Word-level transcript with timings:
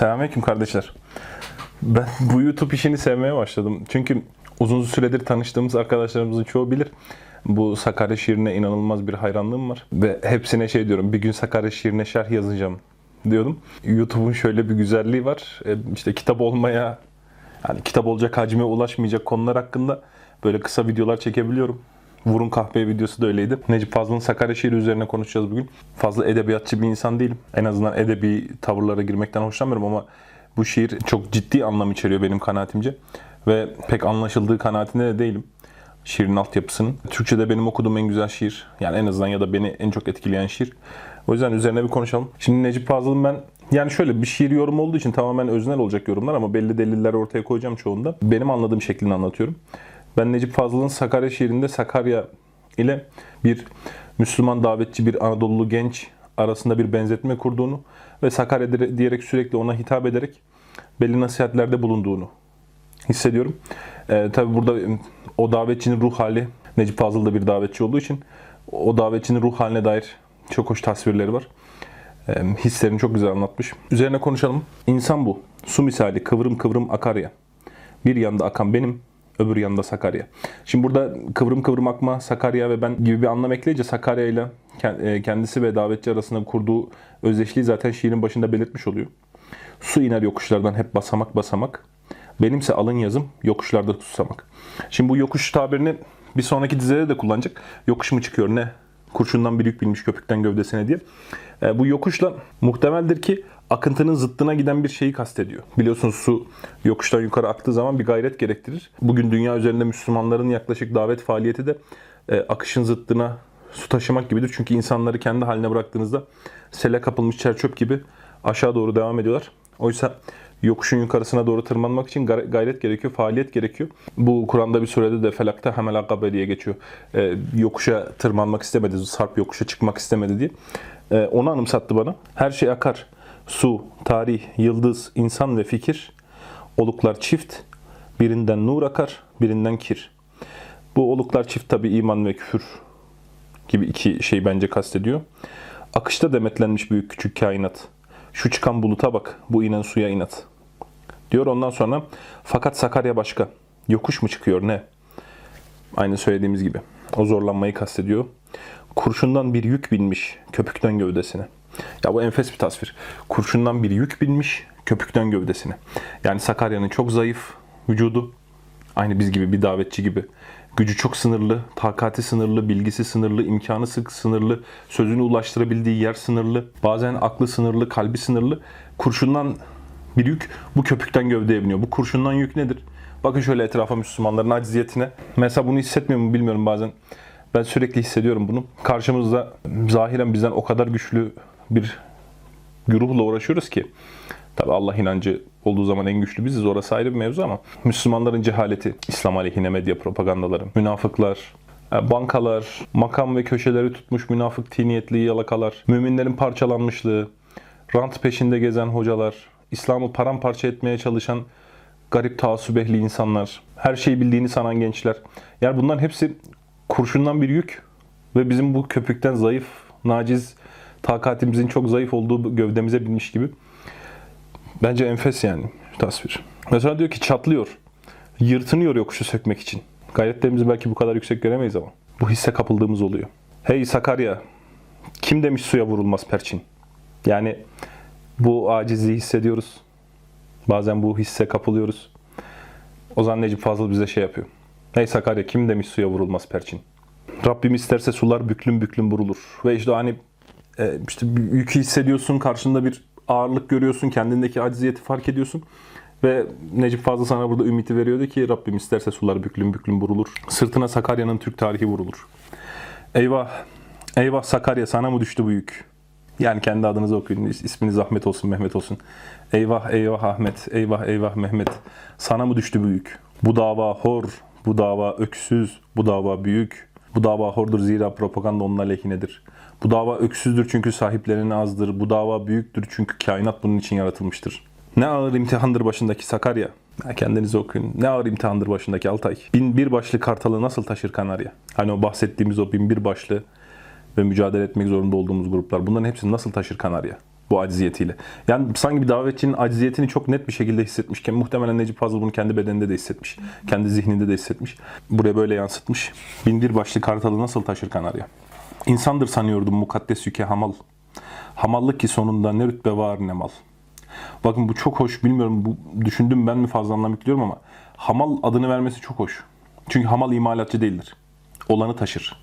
Selamünaleyküm 0.00 0.42
kardeşler. 0.42 0.92
Ben 1.82 2.06
bu 2.20 2.40
YouTube 2.40 2.74
işini 2.74 2.98
sevmeye 2.98 3.34
başladım. 3.34 3.84
Çünkü 3.88 4.22
uzun 4.60 4.82
süredir 4.82 5.18
tanıştığımız 5.18 5.76
arkadaşlarımızın 5.76 6.44
çoğu 6.44 6.70
bilir. 6.70 6.88
Bu 7.46 7.76
Sakarya 7.76 8.16
şiirine 8.16 8.54
inanılmaz 8.54 9.06
bir 9.06 9.14
hayranlığım 9.14 9.70
var. 9.70 9.86
Ve 9.92 10.20
hepsine 10.22 10.68
şey 10.68 10.88
diyorum, 10.88 11.12
bir 11.12 11.18
gün 11.18 11.32
Sakarya 11.32 11.70
şiirine 11.70 12.04
şerh 12.04 12.30
yazacağım 12.30 12.78
diyordum. 13.30 13.58
YouTube'un 13.84 14.32
şöyle 14.32 14.68
bir 14.68 14.74
güzelliği 14.74 15.24
var. 15.24 15.60
E, 15.66 15.76
İşte 15.94 16.14
kitap 16.14 16.40
olmaya, 16.40 16.98
yani 17.68 17.82
kitap 17.82 18.06
olacak 18.06 18.38
hacme 18.38 18.62
ulaşmayacak 18.62 19.24
konular 19.24 19.56
hakkında 19.56 20.00
böyle 20.44 20.60
kısa 20.60 20.86
videolar 20.86 21.16
çekebiliyorum. 21.16 21.82
Vurun 22.26 22.48
kahve 22.48 22.86
videosu 22.86 23.22
da 23.22 23.26
öyleydi. 23.26 23.58
Necip 23.68 23.92
Fazıl'ın 23.92 24.18
Sakarya 24.18 24.54
şiiri 24.54 24.74
üzerine 24.74 25.06
konuşacağız 25.06 25.50
bugün. 25.50 25.68
Fazla 25.96 26.26
edebiyatçı 26.26 26.82
bir 26.82 26.88
insan 26.88 27.20
değilim. 27.20 27.38
En 27.54 27.64
azından 27.64 27.98
edebi 27.98 28.48
tavırlara 28.60 29.02
girmekten 29.02 29.42
hoşlanmıyorum 29.42 29.84
ama 29.84 30.06
bu 30.56 30.64
şiir 30.64 30.98
çok 31.06 31.32
ciddi 31.32 31.64
anlam 31.64 31.90
içeriyor 31.90 32.22
benim 32.22 32.38
kanaatimce. 32.38 32.96
Ve 33.46 33.68
pek 33.88 34.04
anlaşıldığı 34.06 34.58
kanaatinde 34.58 35.04
de 35.04 35.18
değilim. 35.18 35.44
Şiirin 36.04 36.36
altyapısının. 36.36 36.96
Türkçe'de 37.10 37.50
benim 37.50 37.66
okuduğum 37.68 37.98
en 37.98 38.08
güzel 38.08 38.28
şiir. 38.28 38.66
Yani 38.80 38.96
en 38.96 39.06
azından 39.06 39.28
ya 39.28 39.40
da 39.40 39.52
beni 39.52 39.66
en 39.66 39.90
çok 39.90 40.08
etkileyen 40.08 40.46
şiir. 40.46 40.72
O 41.28 41.32
yüzden 41.32 41.52
üzerine 41.52 41.84
bir 41.84 41.88
konuşalım. 41.88 42.28
Şimdi 42.38 42.62
Necip 42.62 42.88
Fazıl'ın 42.88 43.24
ben 43.24 43.36
yani 43.72 43.90
şöyle 43.90 44.22
bir 44.22 44.26
şiir 44.26 44.50
yorum 44.50 44.80
olduğu 44.80 44.96
için 44.96 45.12
tamamen 45.12 45.48
öznel 45.48 45.78
olacak 45.78 46.08
yorumlar 46.08 46.34
ama 46.34 46.54
belli 46.54 46.78
deliller 46.78 47.14
ortaya 47.14 47.44
koyacağım 47.44 47.76
çoğunda. 47.76 48.16
Benim 48.22 48.50
anladığım 48.50 48.82
şeklini 48.82 49.14
anlatıyorum. 49.14 49.56
Ben 50.16 50.32
Necip 50.32 50.52
Fazıl'ın 50.52 50.88
Sakarya 50.88 51.30
şiirinde 51.30 51.68
Sakarya 51.68 52.26
ile 52.78 53.06
bir 53.44 53.64
Müslüman 54.18 54.64
davetçi 54.64 55.06
bir 55.06 55.26
Anadolu 55.26 55.68
genç 55.68 56.08
arasında 56.36 56.78
bir 56.78 56.92
benzetme 56.92 57.38
kurduğunu 57.38 57.80
ve 58.22 58.30
Sakarya 58.30 58.98
diyerek 58.98 59.24
sürekli 59.24 59.56
ona 59.56 59.74
hitap 59.74 60.06
ederek 60.06 60.42
belli 61.00 61.20
nasihatlerde 61.20 61.82
bulunduğunu 61.82 62.28
hissediyorum. 63.08 63.56
Ee, 64.10 64.28
tabii 64.32 64.54
burada 64.54 64.74
o 65.38 65.52
davetçinin 65.52 66.00
ruh 66.00 66.14
hali, 66.14 66.48
Necip 66.76 66.98
Fazıl 66.98 67.26
da 67.26 67.34
bir 67.34 67.46
davetçi 67.46 67.84
olduğu 67.84 67.98
için 67.98 68.20
o 68.72 68.96
davetçinin 68.96 69.42
ruh 69.42 69.60
haline 69.60 69.84
dair 69.84 70.16
çok 70.50 70.70
hoş 70.70 70.82
tasvirleri 70.82 71.32
var. 71.32 71.48
Ee, 72.28 72.42
hislerini 72.64 72.98
çok 72.98 73.14
güzel 73.14 73.30
anlatmış. 73.30 73.72
Üzerine 73.90 74.20
konuşalım. 74.20 74.64
İnsan 74.86 75.26
bu. 75.26 75.40
Su 75.66 75.82
misali 75.82 76.24
kıvrım 76.24 76.58
kıvrım 76.58 76.90
akar 76.90 77.16
ya. 77.16 77.30
Bir 78.06 78.16
yanda 78.16 78.44
akan 78.44 78.74
benim, 78.74 79.02
öbür 79.40 79.56
yanda 79.56 79.82
Sakarya. 79.82 80.26
Şimdi 80.64 80.84
burada 80.84 81.14
kıvrım 81.34 81.62
kıvrım 81.62 81.88
akma, 81.88 82.20
Sakarya 82.20 82.70
ve 82.70 82.82
ben 82.82 83.04
gibi 83.04 83.22
bir 83.22 83.26
anlam 83.26 83.52
ekleyince 83.52 83.84
Sakarya 83.84 84.26
ile 84.26 84.46
e, 84.82 85.22
kendisi 85.22 85.62
ve 85.62 85.74
davetçi 85.74 86.10
arasında 86.10 86.44
kurduğu 86.44 86.90
özdeşliği 87.22 87.64
zaten 87.64 87.90
şiirin 87.90 88.22
başında 88.22 88.52
belirtmiş 88.52 88.86
oluyor. 88.86 89.06
Su 89.80 90.02
iner 90.02 90.22
yokuşlardan 90.22 90.74
hep 90.74 90.94
basamak 90.94 91.36
basamak. 91.36 91.84
Benimse 92.42 92.74
alın 92.74 92.96
yazım 92.96 93.28
yokuşlarda 93.42 93.98
tutsamak. 93.98 94.46
Şimdi 94.90 95.08
bu 95.08 95.16
yokuş 95.16 95.50
tabirini 95.50 95.94
bir 96.36 96.42
sonraki 96.42 96.80
dizede 96.80 97.08
de 97.08 97.16
kullanacak. 97.16 97.62
Yokuş 97.86 98.12
mu 98.12 98.22
çıkıyor 98.22 98.48
ne? 98.48 98.68
Kurşundan 99.12 99.58
bir 99.58 99.64
yük 99.64 99.82
binmiş 99.82 100.04
köpükten 100.04 100.42
gövdesine 100.42 100.88
diye. 100.88 100.98
E, 101.62 101.78
bu 101.78 101.86
yokuşla 101.86 102.32
muhtemeldir 102.60 103.22
ki 103.22 103.44
akıntının 103.70 104.14
zıttına 104.14 104.54
giden 104.54 104.84
bir 104.84 104.88
şeyi 104.88 105.12
kastediyor. 105.12 105.62
Biliyorsunuz 105.78 106.14
su 106.14 106.46
yokuştan 106.84 107.20
yukarı 107.20 107.48
aktığı 107.48 107.72
zaman 107.72 107.98
bir 107.98 108.06
gayret 108.06 108.38
gerektirir. 108.38 108.90
Bugün 109.02 109.30
dünya 109.30 109.56
üzerinde 109.56 109.84
Müslümanların 109.84 110.48
yaklaşık 110.48 110.94
davet 110.94 111.22
faaliyeti 111.22 111.66
de 111.66 111.78
e, 112.28 112.40
akışın 112.40 112.84
zıttına 112.84 113.36
su 113.72 113.88
taşımak 113.88 114.30
gibidir. 114.30 114.50
Çünkü 114.56 114.74
insanları 114.74 115.18
kendi 115.18 115.44
haline 115.44 115.70
bıraktığınızda 115.70 116.24
sele 116.70 117.00
kapılmış 117.00 117.38
çerçöp 117.38 117.76
gibi 117.76 118.00
aşağı 118.44 118.74
doğru 118.74 118.96
devam 118.96 119.20
ediyorlar. 119.20 119.50
Oysa 119.78 120.14
yokuşun 120.62 120.96
yukarısına 120.96 121.46
doğru 121.46 121.64
tırmanmak 121.64 122.08
için 122.08 122.26
gay- 122.26 122.50
gayret 122.50 122.82
gerekiyor, 122.82 123.12
faaliyet 123.12 123.52
gerekiyor. 123.52 123.88
Bu 124.16 124.46
Kur'an'da 124.46 124.82
bir 124.82 124.86
surede 124.86 125.22
de 125.22 125.30
felakta 125.30 125.76
hamel 125.76 125.94
akabe 125.94 126.32
diye 126.32 126.46
geçiyor. 126.46 126.76
Ee, 127.14 127.34
yokuşa 127.56 128.12
tırmanmak 128.12 128.62
istemedi, 128.62 128.98
sarp 128.98 129.38
yokuşa 129.38 129.66
çıkmak 129.66 129.98
istemedi 129.98 130.38
diye. 130.38 130.50
Ee, 131.10 131.26
onu 131.26 131.50
anımsattı 131.50 131.96
bana. 131.96 132.14
Her 132.34 132.50
şey 132.50 132.70
akar. 132.70 133.06
Su, 133.50 133.84
tarih, 134.04 134.42
yıldız, 134.58 135.12
insan 135.14 135.56
ve 135.56 135.64
fikir. 135.64 136.12
Oluklar 136.76 137.20
çift. 137.20 137.56
Birinden 138.20 138.66
nur 138.66 138.82
akar, 138.82 139.22
birinden 139.40 139.76
kir. 139.76 140.10
Bu 140.96 141.12
oluklar 141.12 141.48
çift 141.48 141.68
tabi 141.68 141.88
iman 141.88 142.26
ve 142.26 142.36
küfür 142.36 142.62
gibi 143.68 143.86
iki 143.86 144.22
şey 144.22 144.44
bence 144.44 144.70
kastediyor. 144.70 145.20
Akışta 145.94 146.32
demetlenmiş 146.32 146.90
büyük 146.90 147.10
küçük 147.10 147.40
kainat. 147.40 147.88
Şu 148.32 148.50
çıkan 148.50 148.82
buluta 148.82 149.12
bak, 149.12 149.40
bu 149.50 149.64
inen 149.64 149.82
suya 149.82 150.08
inat. 150.08 150.44
Diyor 151.30 151.46
ondan 151.46 151.70
sonra 151.70 152.02
fakat 152.44 152.76
Sakarya 152.76 153.16
başka. 153.16 153.48
Yokuş 153.88 154.22
mu 154.22 154.28
çıkıyor 154.28 154.62
ne? 154.62 154.82
Aynı 155.96 156.18
söylediğimiz 156.18 156.62
gibi. 156.62 156.78
O 157.16 157.24
zorlanmayı 157.24 157.74
kastediyor. 157.74 158.24
Kurşundan 158.96 159.54
bir 159.54 159.64
yük 159.64 159.92
binmiş 159.92 160.38
köpükten 160.52 160.98
gövdesine. 160.98 161.48
Ya 162.04 162.14
bu 162.14 162.22
enfes 162.22 162.52
bir 162.52 162.58
tasvir. 162.58 162.94
Kurşundan 163.28 163.82
bir 163.82 163.90
yük 163.90 164.20
binmiş 164.22 164.66
köpükten 164.86 165.30
gövdesine. 165.30 165.76
Yani 166.24 166.40
Sakarya'nın 166.40 166.88
çok 166.88 167.12
zayıf 167.12 167.54
vücudu. 167.88 168.32
Aynı 168.96 169.18
biz 169.18 169.32
gibi 169.32 169.52
bir 169.52 169.62
davetçi 169.62 170.02
gibi. 170.02 170.24
Gücü 170.76 170.96
çok 170.96 171.16
sınırlı, 171.16 171.60
takati 171.76 172.22
sınırlı, 172.22 172.68
bilgisi 172.68 173.04
sınırlı, 173.04 173.42
imkanı 173.42 173.86
sık 173.86 174.12
sınırlı, 174.12 174.60
sözünü 174.88 175.22
ulaştırabildiği 175.22 176.02
yer 176.02 176.14
sınırlı, 176.14 176.64
bazen 176.82 177.14
aklı 177.14 177.48
sınırlı, 177.48 177.88
kalbi 177.88 178.18
sınırlı. 178.18 178.60
Kurşundan 178.98 179.56
bir 180.16 180.26
yük 180.26 180.48
bu 180.76 180.82
köpükten 180.82 181.28
gövdeye 181.28 181.62
biniyor. 181.64 181.82
Bu 181.82 181.90
kurşundan 181.90 182.32
yük 182.32 182.56
nedir? 182.56 182.78
Bakın 183.24 183.40
şöyle 183.40 183.64
etrafa 183.64 183.96
Müslümanların 183.96 184.50
acziyetine. 184.50 185.10
Mesela 185.36 185.66
bunu 185.66 185.78
hissetmiyor 185.78 186.20
mu 186.20 186.34
bilmiyorum 186.34 186.66
bazen. 186.66 186.92
Ben 187.54 187.62
sürekli 187.62 188.00
hissediyorum 188.00 188.48
bunu. 188.48 188.64
Karşımızda 188.82 189.52
zahiren 189.88 190.32
bizden 190.32 190.50
o 190.50 190.64
kadar 190.64 190.86
güçlü 190.86 191.32
bir 191.70 191.98
güruhla 192.88 193.22
uğraşıyoruz 193.22 193.68
ki. 193.68 193.86
Tabi 194.56 194.72
Allah 194.72 194.96
inancı 194.96 195.42
olduğu 195.64 195.84
zaman 195.84 196.06
en 196.06 196.20
güçlü 196.20 196.44
biziz. 196.44 196.66
Orası 196.66 196.94
ayrı 196.94 197.14
bir 197.14 197.18
mevzu 197.18 197.42
ama 197.42 197.58
Müslümanların 197.84 198.42
cehaleti, 198.42 198.94
İslam 199.08 199.36
aleyhine 199.36 199.68
medya 199.68 199.98
propagandaları, 199.98 200.64
münafıklar, 200.74 201.38
e, 201.92 202.10
bankalar, 202.10 202.64
makam 202.92 203.36
ve 203.36 203.44
köşeleri 203.44 203.92
tutmuş 203.92 204.30
münafık 204.30 204.70
tiniyetli 204.70 205.18
yalakalar, 205.18 205.84
müminlerin 205.86 206.32
parçalanmışlığı, 206.32 207.28
rant 207.94 208.22
peşinde 208.22 208.58
gezen 208.58 208.86
hocalar, 208.86 209.34
İslam'ı 209.70 210.12
paramparça 210.12 210.68
etmeye 210.68 210.98
çalışan 210.98 211.40
garip 212.10 212.38
taasübehli 212.38 212.98
insanlar, 212.98 213.60
her 213.76 213.96
şeyi 213.96 214.20
bildiğini 214.20 214.48
sanan 214.48 214.80
gençler. 214.80 215.16
Yani 215.60 215.76
bunların 215.76 216.02
hepsi 216.02 216.36
kurşundan 216.88 217.42
bir 217.42 217.48
yük 217.48 217.82
ve 218.36 218.50
bizim 218.50 218.74
bu 218.74 218.88
köpükten 218.88 219.34
zayıf, 219.34 219.66
naciz, 220.04 220.54
takatimizin 221.02 221.66
çok 221.66 221.88
zayıf 221.88 222.14
olduğu 222.14 222.56
gövdemize 222.56 223.00
binmiş 223.00 223.32
gibi. 223.32 223.48
Bence 224.82 225.04
enfes 225.04 225.44
yani 225.44 225.64
tasvir. 225.98 226.44
Mesela 226.72 226.98
diyor 226.98 227.10
ki 227.10 227.20
çatlıyor. 227.20 227.78
Yırtınıyor 228.40 228.96
yokuşu 228.96 229.24
sökmek 229.24 229.60
için. 229.60 229.82
Gayretlerimizi 230.14 230.68
belki 230.68 230.90
bu 230.90 230.94
kadar 230.94 231.14
yüksek 231.14 231.42
göremeyiz 231.42 231.76
ama. 231.76 231.86
Bu 232.20 232.30
hisse 232.30 232.52
kapıldığımız 232.52 233.02
oluyor. 233.02 233.28
Hey 233.62 233.84
Sakarya, 233.84 234.42
kim 235.22 235.42
demiş 235.42 235.62
suya 235.62 235.86
vurulmaz 235.86 236.26
perçin? 236.26 236.62
Yani 237.26 237.56
bu 238.38 238.72
acizliği 238.72 239.16
hissediyoruz. 239.16 239.80
Bazen 240.68 241.02
bu 241.02 241.18
hisse 241.18 241.48
kapılıyoruz. 241.48 242.10
Ozan 243.16 243.42
Necip 243.42 243.60
Fazıl 243.60 243.90
bize 243.90 244.06
şey 244.06 244.22
yapıyor. 244.22 244.46
Hey 244.92 245.06
Sakarya 245.06 245.46
kim 245.46 245.68
demiş 245.68 245.86
suya 245.86 246.08
vurulmaz 246.08 246.48
perçin? 246.48 246.80
Rabbim 247.46 247.74
isterse 247.74 248.12
sular 248.12 248.48
büklüm 248.48 248.80
büklüm 248.80 249.10
vurulur. 249.10 249.60
Ve 249.64 249.76
işte 249.76 249.92
hani 249.92 250.14
işte 251.08 251.36
bir 251.36 251.42
yükü 251.52 251.80
hissediyorsun, 251.80 252.38
karşında 252.38 252.84
bir 252.84 253.04
ağırlık 253.28 253.68
görüyorsun, 253.68 254.10
kendindeki 254.10 254.62
acziyeti 254.62 255.02
fark 255.02 255.28
ediyorsun. 255.28 255.62
Ve 256.24 256.46
Necip 256.74 257.00
Fazıl 257.02 257.24
sana 257.24 257.50
burada 257.50 257.64
ümiti 257.64 257.96
veriyordu 257.96 258.26
ki 258.26 258.48
Rabbim 258.48 258.76
isterse 258.76 259.10
sular 259.10 259.42
büklüm 259.42 259.74
büklüm 259.74 260.00
vurulur. 260.00 260.26
Sırtına 260.48 260.88
Sakarya'nın 260.88 261.38
Türk 261.38 261.58
tarihi 261.58 261.86
vurulur. 261.86 262.26
Eyvah, 263.14 263.50
eyvah 264.16 264.42
Sakarya 264.42 264.86
sana 264.86 265.10
mı 265.10 265.20
düştü 265.20 265.44
bu 265.44 265.50
yük? 265.50 265.84
Yani 266.38 266.60
kendi 266.60 266.86
adınızı 266.86 267.16
okuyun, 267.16 267.44
is- 267.44 267.64
isminiz 267.64 267.98
Ahmet 267.98 268.26
olsun, 268.26 268.50
Mehmet 268.50 268.76
olsun. 268.76 268.98
Eyvah, 269.52 269.90
eyvah 269.90 270.24
Ahmet, 270.24 270.68
eyvah, 270.70 271.06
eyvah 271.06 271.36
Mehmet. 271.36 271.68
Sana 272.18 272.46
mı 272.46 272.56
düştü 272.56 272.82
bu 272.84 272.88
yük? 272.88 273.18
Bu 273.42 273.56
dava 273.56 273.94
hor, 273.94 274.24
bu 274.66 274.78
dava 274.78 275.16
öksüz, 275.16 275.80
bu 275.96 276.06
dava 276.06 276.44
büyük. 276.44 276.89
Bu 277.14 277.24
dava 277.24 277.52
hordur 277.52 277.78
zira 277.78 278.14
propaganda 278.14 278.64
onun 278.64 278.78
aleyhinedir. 278.78 279.42
Bu 279.82 279.90
dava 279.90 280.18
öksüzdür 280.18 280.68
çünkü 280.70 280.92
sahiplerinin 280.92 281.50
azdır. 281.50 282.00
Bu 282.00 282.10
dava 282.10 282.46
büyüktür 282.46 282.86
çünkü 282.90 283.18
kainat 283.18 283.62
bunun 283.62 283.78
için 283.78 283.96
yaratılmıştır. 283.96 284.64
Ne 284.96 285.06
ağır 285.06 285.34
imtihandır 285.34 285.84
başındaki 285.84 286.26
Sakarya. 286.26 286.68
Kendinizi 287.16 287.58
okuyun. 287.58 287.92
Ne 287.98 288.08
ağır 288.08 288.26
imtihandır 288.26 288.66
başındaki 288.66 289.10
Altay. 289.10 289.36
Bin 289.54 289.76
bir 289.76 289.92
başlı 289.92 290.20
kartalı 290.20 290.62
nasıl 290.62 290.82
taşır 290.82 291.12
Kanarya? 291.12 291.52
Hani 291.74 291.92
o 291.92 292.02
bahsettiğimiz 292.02 292.58
o 292.58 292.72
bin 292.72 292.90
bir 292.90 293.04
başlı 293.04 293.42
ve 294.18 294.22
mücadele 294.22 294.64
etmek 294.64 294.88
zorunda 294.88 295.16
olduğumuz 295.16 295.50
gruplar. 295.50 295.86
Bunların 295.86 296.04
hepsini 296.04 296.32
nasıl 296.32 296.52
taşır 296.52 296.78
Kanarya? 296.78 297.18
Bu 297.50 297.60
acziyetiyle. 297.60 298.16
Yani 298.48 298.66
sanki 298.76 299.02
bir 299.02 299.08
davetçinin 299.08 299.52
acziyetini 299.52 300.08
çok 300.08 300.28
net 300.28 300.48
bir 300.48 300.52
şekilde 300.52 300.84
hissetmişken 300.84 301.34
muhtemelen 301.34 301.78
Necip 301.78 301.98
Fazıl 301.98 302.20
bunu 302.20 302.30
kendi 302.30 302.56
bedeninde 302.56 302.88
de 302.88 302.94
hissetmiş. 302.94 303.38
Kendi 303.66 303.88
zihninde 303.88 304.28
de 304.28 304.32
hissetmiş. 304.32 304.76
Buraya 305.10 305.36
böyle 305.36 305.54
yansıtmış. 305.54 306.12
Bindir 306.46 306.74
başlı 306.74 307.00
kartalı 307.00 307.38
nasıl 307.38 307.62
taşır 307.62 307.90
kanarya? 307.90 308.26
İnsandır 308.86 309.26
sanıyordum 309.26 309.74
mukaddes 309.74 310.26
yüke 310.26 310.44
hamal. 310.44 310.72
Hamallık 311.54 312.00
ki 312.00 312.08
sonunda 312.08 312.52
ne 312.52 312.66
rütbe 312.66 312.96
var 312.96 313.18
ne 313.20 313.32
mal. 313.32 313.48
Bakın 314.44 314.68
bu 314.68 314.74
çok 314.74 315.00
hoş. 315.00 315.24
Bilmiyorum 315.24 315.64
bu 315.64 315.76
düşündüm 316.04 316.46
ben 316.46 316.58
mi 316.58 316.66
fazla 316.66 316.94
anlam 316.94 317.12
yüklüyorum 317.12 317.44
ama 317.44 317.60
hamal 317.96 318.36
adını 318.42 318.68
vermesi 318.68 319.00
çok 319.00 319.18
hoş. 319.18 319.44
Çünkü 319.88 320.08
hamal 320.08 320.32
imalatçı 320.32 320.80
değildir. 320.80 321.16
Olanı 321.68 321.96
taşır. 321.96 322.42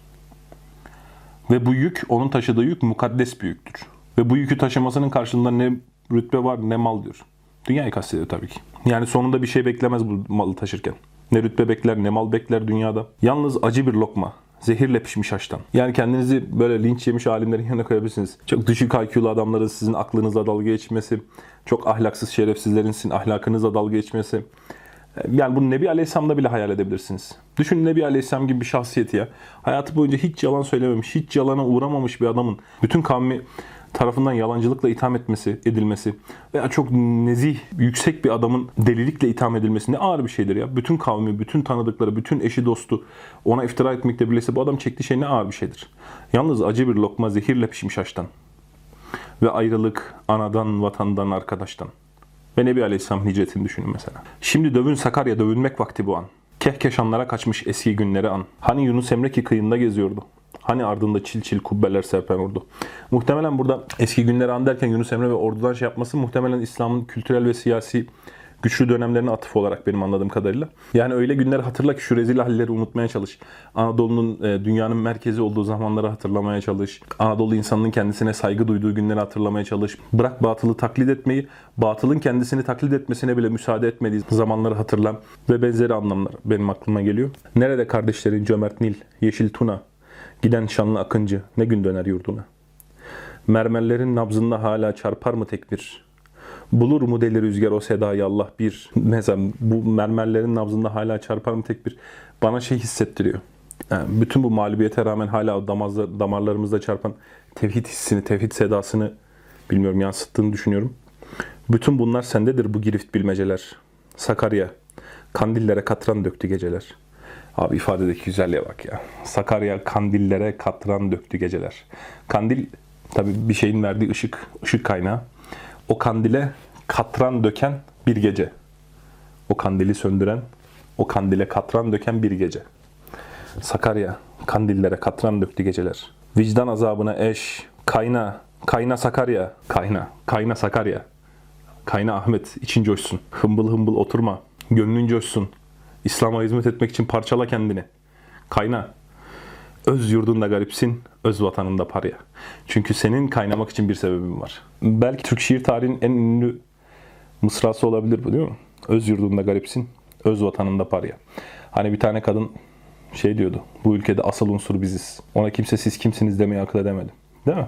Ve 1.51 1.65
bu 1.65 1.73
yük, 1.73 2.03
onun 2.09 2.29
taşıdığı 2.29 2.63
yük 2.63 2.83
mukaddes 2.83 3.41
bir 3.41 3.47
yüktür. 3.47 3.96
Ve 4.17 4.29
bu 4.29 4.37
yükü 4.37 4.57
taşımasının 4.57 5.09
karşılığında 5.09 5.51
ne 5.51 5.73
rütbe 6.11 6.43
var 6.43 6.69
ne 6.69 6.77
mal 6.77 7.03
diyor. 7.03 7.25
Dünyayı 7.67 7.91
kastediyor 7.91 8.29
tabii 8.29 8.47
ki. 8.47 8.59
Yani 8.85 9.07
sonunda 9.07 9.41
bir 9.41 9.47
şey 9.47 9.65
beklemez 9.65 10.09
bu 10.09 10.33
malı 10.33 10.55
taşırken. 10.55 10.93
Ne 11.31 11.43
rütbe 11.43 11.69
bekler 11.69 11.97
ne 11.97 12.09
mal 12.09 12.31
bekler 12.31 12.67
dünyada. 12.67 13.05
Yalnız 13.21 13.63
acı 13.63 13.87
bir 13.87 13.93
lokma. 13.93 14.33
Zehirle 14.59 15.03
pişmiş 15.03 15.31
haştan. 15.31 15.59
Yani 15.73 15.93
kendinizi 15.93 16.59
böyle 16.59 16.83
linç 16.83 17.07
yemiş 17.07 17.27
alimlerin 17.27 17.65
yanına 17.65 17.83
koyabilirsiniz. 17.83 18.37
Çok 18.45 18.67
düşük 18.67 18.93
IQ'lu 18.93 19.29
adamların 19.29 19.67
sizin 19.67 19.93
aklınızla 19.93 20.47
dalga 20.47 20.63
geçmesi, 20.63 21.21
çok 21.65 21.87
ahlaksız 21.87 22.29
şerefsizlerin 22.29 22.91
sizin 22.91 23.09
ahlakınızla 23.09 23.73
dalga 23.73 23.95
geçmesi. 23.95 24.45
Yani 25.31 25.55
bunu 25.55 25.69
Nebi 25.69 25.89
Aleyhisselam'da 25.89 26.37
bile 26.37 26.47
hayal 26.47 26.69
edebilirsiniz. 26.69 27.35
Düşünün 27.57 27.85
Nebi 27.85 28.05
Aleyhisselam 28.05 28.47
gibi 28.47 28.61
bir 28.61 28.65
şahsiyeti 28.65 29.17
ya. 29.17 29.27
Hayatı 29.61 29.95
boyunca 29.95 30.17
hiç 30.17 30.43
yalan 30.43 30.61
söylememiş, 30.61 31.15
hiç 31.15 31.35
yalana 31.35 31.65
uğramamış 31.65 32.21
bir 32.21 32.25
adamın 32.25 32.59
bütün 32.83 33.01
kavmi 33.01 33.41
tarafından 33.93 34.33
yalancılıkla 34.33 34.89
itham 34.89 35.15
etmesi, 35.15 35.59
edilmesi 35.65 36.15
veya 36.53 36.69
çok 36.69 36.91
nezih, 36.91 37.57
yüksek 37.77 38.25
bir 38.25 38.29
adamın 38.29 38.69
delilikle 38.77 39.29
itham 39.29 39.55
edilmesi 39.55 39.91
ne 39.91 39.97
ağır 39.97 40.23
bir 40.23 40.29
şeydir 40.29 40.55
ya. 40.55 40.75
Bütün 40.75 40.97
kavmi, 40.97 41.39
bütün 41.39 41.61
tanıdıkları, 41.61 42.15
bütün 42.15 42.39
eşi 42.39 42.65
dostu 42.65 43.03
ona 43.45 43.63
iftira 43.63 43.93
etmekle 43.93 44.31
birleşse 44.31 44.55
bu 44.55 44.61
adam 44.61 44.77
çektiği 44.77 45.03
şey 45.03 45.19
ne 45.19 45.27
ağır 45.27 45.47
bir 45.47 45.55
şeydir. 45.55 45.89
Yalnız 46.33 46.61
acı 46.61 46.87
bir 46.87 46.95
lokma 46.95 47.29
zehirle 47.29 47.67
pişmiş 47.67 47.97
haştan. 47.97 48.25
Ve 49.41 49.49
ayrılık 49.49 50.15
anadan, 50.27 50.83
vatandan, 50.83 51.31
arkadaştan. 51.31 51.87
Ve 52.57 52.65
Nebi 52.65 52.83
Aleyhisselam 52.83 53.25
hicretini 53.25 53.63
düşünün 53.65 53.89
mesela. 53.93 54.23
Şimdi 54.41 54.75
dövün 54.75 54.93
Sakarya 54.93 55.39
dövünmek 55.39 55.79
vakti 55.79 56.05
bu 56.05 56.17
an. 56.17 56.25
Kehkeşanlara 56.59 57.27
kaçmış 57.27 57.67
eski 57.67 57.95
günleri 57.95 58.29
an. 58.29 58.45
Hani 58.59 58.85
Yunus 58.85 59.11
Emre 59.11 59.31
ki 59.31 59.43
kıyında 59.43 59.77
geziyordu. 59.77 60.21
Hani 60.67 60.85
ardında 60.85 61.23
çil 61.23 61.41
çil 61.41 61.59
kubbeler 61.59 62.01
serpen 62.01 62.35
ordu. 62.35 62.65
Muhtemelen 63.11 63.57
burada 63.57 63.83
eski 63.99 64.25
günleri 64.25 64.51
an 64.51 64.65
derken 64.65 64.87
Yunus 64.87 65.13
Emre 65.13 65.29
ve 65.29 65.33
ordudan 65.33 65.73
şey 65.73 65.87
yapması 65.87 66.17
muhtemelen 66.17 66.59
İslam'ın 66.59 67.05
kültürel 67.05 67.45
ve 67.45 67.53
siyasi 67.53 68.07
güçlü 68.61 68.89
dönemlerine 68.89 69.31
atıf 69.31 69.55
olarak 69.55 69.87
benim 69.87 70.03
anladığım 70.03 70.29
kadarıyla. 70.29 70.69
Yani 70.93 71.13
öyle 71.13 71.35
günleri 71.35 71.61
hatırla 71.61 71.95
ki 71.95 72.01
şu 72.01 72.15
rezil 72.15 72.37
halleri 72.37 72.71
unutmaya 72.71 73.07
çalış. 73.07 73.39
Anadolu'nun 73.75 74.43
e, 74.43 74.65
dünyanın 74.65 74.97
merkezi 74.97 75.41
olduğu 75.41 75.63
zamanları 75.63 76.07
hatırlamaya 76.07 76.61
çalış. 76.61 77.01
Anadolu 77.19 77.55
insanının 77.55 77.91
kendisine 77.91 78.33
saygı 78.33 78.67
duyduğu 78.67 78.95
günleri 78.95 79.19
hatırlamaya 79.19 79.65
çalış. 79.65 79.97
Bırak 80.13 80.43
batılı 80.43 80.77
taklit 80.77 81.09
etmeyi, 81.09 81.47
batılın 81.77 82.19
kendisini 82.19 82.63
taklit 82.63 82.93
etmesine 82.93 83.37
bile 83.37 83.49
müsaade 83.49 83.87
etmediği 83.87 84.21
zamanları 84.29 84.75
hatırla 84.75 85.21
ve 85.49 85.61
benzeri 85.61 85.93
anlamlar 85.93 86.33
benim 86.45 86.69
aklıma 86.69 87.01
geliyor. 87.01 87.29
Nerede 87.55 87.87
kardeşlerin 87.87 88.45
cömert 88.45 88.81
Nil, 88.81 88.93
yeşil 89.21 89.49
Tuna, 89.49 89.81
giden 90.41 90.67
şanlı 90.67 90.99
akıncı 90.99 91.41
ne 91.57 91.65
gün 91.65 91.83
döner 91.83 92.05
yurduna? 92.05 92.45
Mermerlerin 93.47 94.15
nabzında 94.15 94.63
hala 94.63 94.95
çarpar 94.95 95.33
mı 95.33 95.45
tekbir? 95.45 96.07
Bulur 96.71 97.01
mu 97.01 97.21
deli 97.21 97.41
rüzgar 97.41 97.71
o 97.71 97.79
sedayı 97.79 98.25
Allah 98.25 98.51
bir. 98.59 98.89
Mesela 98.95 99.37
bu 99.59 99.89
mermerlerin 99.89 100.55
nabzında 100.55 100.95
hala 100.95 101.21
çarpar 101.21 101.53
mı 101.53 101.63
tek 101.63 101.85
bir. 101.85 101.97
Bana 102.43 102.59
şey 102.59 102.77
hissettiriyor. 102.77 103.39
Yani 103.91 104.21
bütün 104.21 104.43
bu 104.43 104.51
mağlubiyete 104.51 105.05
rağmen 105.05 105.27
hala 105.27 105.67
damazda, 105.67 106.19
damarlarımızda 106.19 106.81
çarpan 106.81 107.13
tevhid 107.55 107.85
hissini, 107.85 108.23
tevhid 108.23 108.51
sedasını 108.51 109.13
bilmiyorum 109.71 110.01
yansıttığını 110.01 110.53
düşünüyorum. 110.53 110.93
Bütün 111.69 111.99
bunlar 111.99 112.21
sendedir 112.21 112.73
bu 112.73 112.81
girift 112.81 113.15
bilmeceler. 113.15 113.75
Sakarya, 114.15 114.69
kandillere 115.33 115.85
katran 115.85 116.25
döktü 116.25 116.47
geceler. 116.47 116.95
Abi 117.57 117.75
ifadedeki 117.75 118.25
güzelliğe 118.25 118.65
bak 118.65 118.85
ya. 118.85 119.01
Sakarya 119.23 119.83
kandillere 119.83 120.57
katran 120.57 121.11
döktü 121.11 121.37
geceler. 121.37 121.83
Kandil 122.27 122.65
tabii 123.13 123.33
bir 123.35 123.53
şeyin 123.53 123.83
verdiği 123.83 124.11
ışık, 124.11 124.47
ışık 124.63 124.85
kaynağı 124.85 125.21
o 125.89 125.97
kandile 125.97 126.49
katran 126.87 127.43
döken 127.43 127.79
bir 128.07 128.15
gece. 128.15 128.51
O 129.49 129.57
kandili 129.57 129.95
söndüren, 129.95 130.41
o 130.97 131.07
kandile 131.07 131.47
katran 131.47 131.91
döken 131.91 132.23
bir 132.23 132.31
gece. 132.31 132.63
Sakarya, 133.61 134.17
kandillere 134.45 134.95
katran 134.95 135.41
döktü 135.41 135.63
geceler. 135.63 136.11
Vicdan 136.37 136.67
azabına 136.67 137.15
eş, 137.17 137.65
kayna, 137.85 138.41
kayna 138.65 138.97
Sakarya, 138.97 139.53
kayna, 139.67 140.07
kayna 140.25 140.55
Sakarya. 140.55 141.05
Kayna 141.85 142.15
Ahmet, 142.15 142.57
için 142.57 142.83
coşsun. 142.83 143.19
Hımbıl 143.31 143.71
hımbıl 143.71 143.95
oturma, 143.95 144.39
gönlün 144.71 145.07
coşsun. 145.07 145.49
İslam'a 146.05 146.43
hizmet 146.43 146.67
etmek 146.67 146.91
için 146.91 147.05
parçala 147.05 147.47
kendini. 147.47 147.83
Kayna, 148.49 148.93
öz 149.85 150.11
yurdunda 150.11 150.47
garipsin, 150.47 151.01
öz 151.23 151.43
vatanında 151.43 151.87
parya. 151.87 152.17
Çünkü 152.67 152.93
senin 152.93 153.27
kaynamak 153.27 153.69
için 153.69 153.89
bir 153.89 153.95
sebebin 153.95 154.41
var. 154.41 154.61
Belki 154.81 155.23
Türk 155.23 155.39
şiir 155.39 155.63
tarihinin 155.63 155.99
en 156.01 156.11
ünlü 156.11 156.59
mısrası 157.41 157.87
olabilir 157.87 158.23
bu 158.23 158.33
değil 158.33 158.43
mi? 158.43 158.55
Öz 158.87 159.07
yurdunda 159.07 159.41
garipsin, 159.41 159.89
öz 160.23 160.43
vatanında 160.43 160.89
parya. 160.89 161.17
Hani 161.71 161.93
bir 161.93 161.99
tane 161.99 162.21
kadın 162.21 162.51
şey 163.13 163.37
diyordu. 163.37 163.61
Bu 163.83 163.95
ülkede 163.95 164.21
asıl 164.21 164.49
unsur 164.49 164.81
biziz. 164.81 165.19
Ona 165.35 165.49
kimse 165.49 165.77
siz 165.77 165.97
kimsiniz 165.97 166.39
demeyi 166.39 166.61
akıl 166.61 166.79
edemedim. 166.79 167.11
Değil 167.45 167.57
mi? 167.57 167.67